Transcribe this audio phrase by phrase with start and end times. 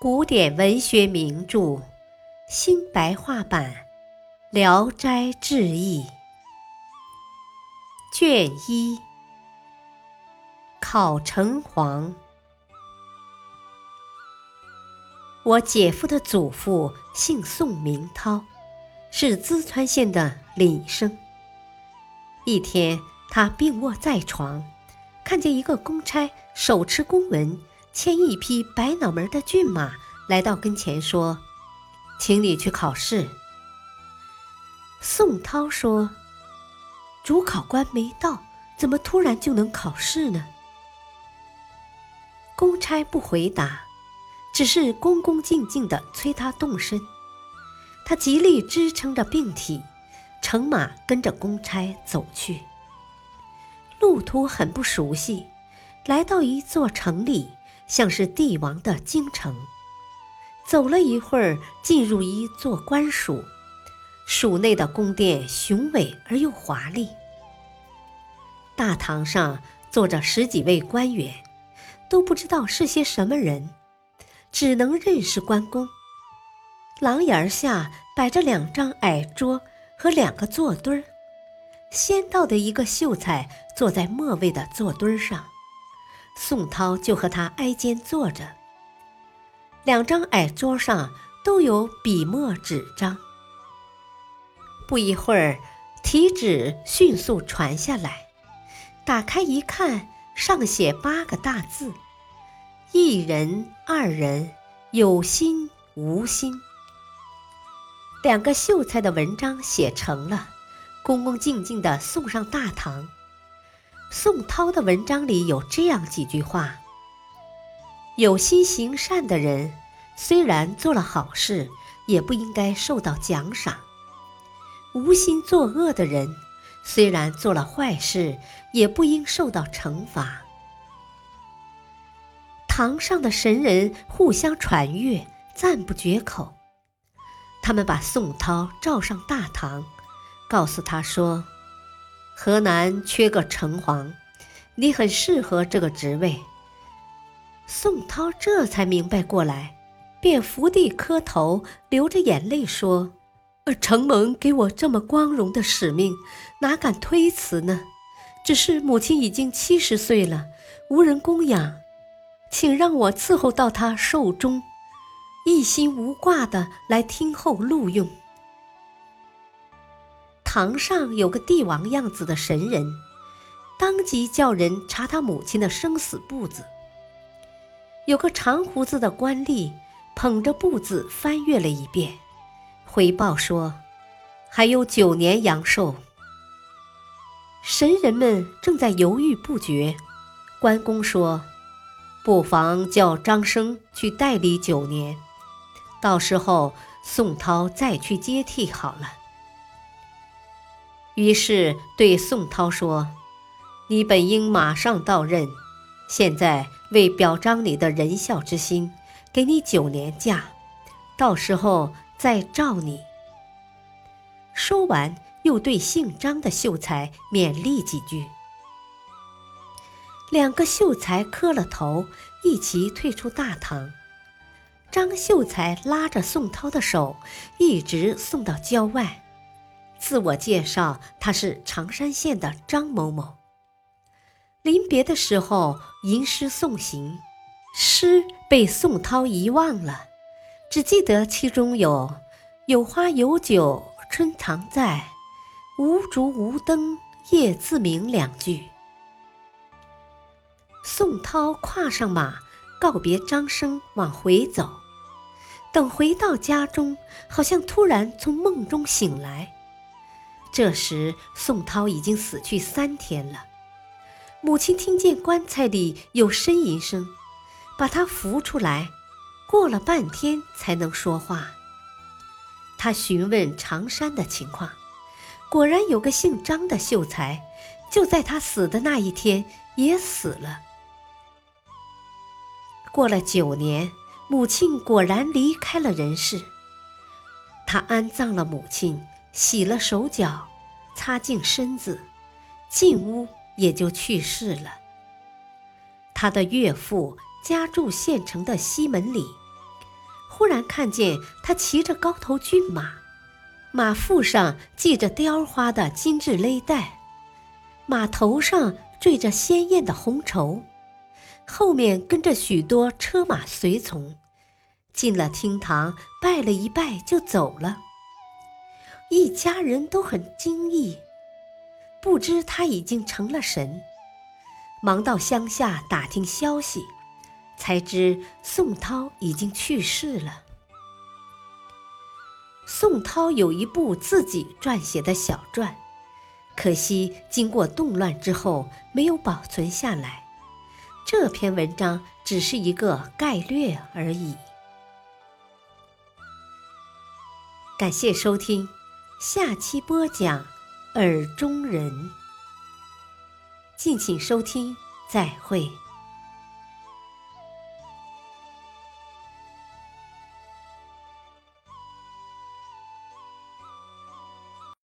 [0.00, 1.82] 古典文学名著
[2.48, 3.72] 新白话版
[4.52, 6.06] 《聊斋志异》
[8.16, 8.96] 卷一：
[10.80, 12.14] 考城隍。
[15.42, 18.44] 我姐夫的祖父姓宋，名涛，
[19.10, 21.18] 是淄川县的廪生。
[22.46, 24.62] 一天，他病卧在床，
[25.24, 27.60] 看见一个公差手持公文，
[27.92, 29.92] 牵一匹白脑门的骏马
[30.28, 31.38] 来到跟前，说
[32.20, 33.28] ：“请你去考试。”
[35.00, 36.10] 宋涛说
[37.24, 38.42] ：“主考官没到，
[38.76, 40.44] 怎么突然就能考试呢？”
[42.56, 43.82] 公差不回答。
[44.54, 47.00] 只是恭恭敬敬地催他动身，
[48.04, 49.80] 他极力支撑着病体，
[50.42, 52.62] 乘马跟着公差走去。
[54.00, 55.46] 路途很不熟悉，
[56.06, 57.50] 来到一座城里，
[57.88, 59.56] 像是帝王的京城。
[60.66, 63.42] 走了一会儿，进入一座官署，
[64.26, 67.08] 署内的宫殿雄伟而又华丽。
[68.76, 71.34] 大堂上坐着十几位官员，
[72.08, 73.70] 都不知道是些什么人。
[74.50, 75.86] 只能认识关公。
[77.00, 79.60] 廊檐下摆着两张矮桌
[79.98, 81.04] 和两个坐墩儿，
[81.90, 85.44] 先到的一个秀才坐在末位的坐墩儿上，
[86.40, 88.54] 宋涛就和他挨肩坐着。
[89.82, 91.10] 两张矮桌上
[91.44, 93.18] 都有笔墨纸张。
[94.86, 95.58] 不一会儿，
[96.04, 98.28] 题纸迅速传下来，
[99.04, 101.92] 打开一看，上写八个大字。
[102.92, 104.52] 一人、二人，
[104.92, 106.54] 有心无心。
[108.22, 110.48] 两个秀才的文章写成了，
[111.02, 113.08] 恭恭敬敬地送上大堂。
[114.10, 116.76] 宋涛的文章里有这样几句话：
[118.16, 119.72] 有心行善的人，
[120.16, 121.68] 虽然做了好事，
[122.06, 123.74] 也不应该受到奖赏；
[124.94, 126.34] 无心作恶的人，
[126.82, 128.38] 虽然做了坏事，
[128.72, 130.40] 也不应受到惩罚。
[132.66, 136.54] 堂上的神人互相传阅，赞不绝口。
[137.60, 139.84] 他们把宋涛召上大堂，
[140.48, 141.44] 告诉他说
[142.40, 144.12] ：“河南缺个城隍，
[144.76, 146.38] 你很适合这个职位。”
[147.66, 149.74] 宋涛这才明白过来，
[150.22, 153.10] 便伏地磕头，流着眼泪说
[153.66, 156.14] ：“呃，承蒙给我这么光荣的使命，
[156.60, 157.80] 哪敢推辞呢？
[158.44, 160.44] 只是母亲已经七十岁了，
[160.90, 161.74] 无人供养。”
[162.52, 164.62] 请让我伺候到她寿终，
[165.44, 168.08] 一心无挂的来听候录用。
[170.50, 172.98] 堂上有个帝王样子的神人，
[173.78, 176.64] 当即叫人查他母亲的生死簿子。
[178.06, 179.70] 有个长胡子的官吏
[180.16, 182.14] 捧着簿子翻阅了一遍，
[182.86, 183.74] 回报说
[184.48, 185.94] 还有九年阳寿。
[187.62, 189.94] 神人们正在犹豫不决，
[190.58, 191.42] 关公说。
[192.24, 195.14] 不妨叫张生去代理九年，
[196.00, 196.72] 到时候
[197.04, 199.12] 宋涛再去接替好了。
[201.18, 203.08] 于是对宋涛说
[203.90, 205.48] ：“你本应马上到任，
[206.08, 208.92] 现在为表彰你的仁孝之心，
[209.32, 210.44] 给你九年假，
[211.16, 213.00] 到时候再召你。”
[214.54, 218.24] 说完，又对姓张的秀才勉励几句。
[220.30, 222.06] 两个秀才磕了头，
[222.44, 223.90] 一齐退出大堂。
[224.92, 227.16] 张秀才拉着宋涛的手，
[227.58, 229.24] 一直送到郊外，
[230.08, 233.36] 自我介绍他是常山县的张某某。
[234.62, 237.18] 临别的时候，吟诗送行，
[237.76, 240.06] 诗被宋涛遗忘了，
[240.70, 242.10] 只记得其中有
[242.68, 245.04] “有花有酒春常在，
[245.78, 246.96] 无烛无灯
[247.30, 248.64] 夜自明”两句。
[250.86, 252.38] 宋涛跨上马，
[252.80, 254.70] 告别张生，往回走。
[255.70, 256.96] 等回到家中，
[257.28, 259.52] 好像突然从梦中醒来。
[260.52, 263.44] 这时，宋涛已经死去三天了。
[264.40, 267.06] 母亲听见棺材里有呻吟声，
[267.76, 268.88] 把他扶出来，
[269.48, 271.50] 过了半天才能说话。
[272.78, 274.70] 他询问常山的情况，
[275.50, 277.42] 果然有个姓张的秀才，
[277.90, 279.44] 就在他死的那一天
[279.76, 280.60] 也死了。
[282.92, 283.90] 过了九年，
[284.28, 286.40] 母亲果然离开了人世。
[287.66, 290.48] 他安葬了母亲，洗了手脚，
[290.94, 292.00] 擦净身子，
[292.68, 294.72] 进屋也就去世了。
[296.14, 299.24] 他的岳父家住县城的西门里，
[300.28, 302.92] 忽然看见他骑着高头骏马，
[303.70, 306.98] 马腹上系着雕花的金质勒带，
[307.86, 310.62] 马头上缀着鲜艳的红绸，
[311.46, 314.16] 后面跟着许多车马随从。
[314.92, 317.78] 进了厅堂，拜了一拜就走了。
[319.10, 320.98] 一家人都很惊异，
[322.02, 323.82] 不知他已经成了神，
[324.82, 326.82] 忙到乡下打听消息，
[327.56, 330.42] 才知宋涛已经去世了。
[332.66, 335.74] 宋涛有一部自己撰写的小传，
[336.54, 340.22] 可惜经过动乱之后没有保存下来。
[341.06, 344.36] 这篇文章只是一个概略而已。
[347.78, 348.68] 感谢收听。
[349.18, 350.38] 下期播讲
[350.94, 351.90] 《耳中人》，
[353.76, 354.76] 敬请收听，
[355.10, 355.68] 再会。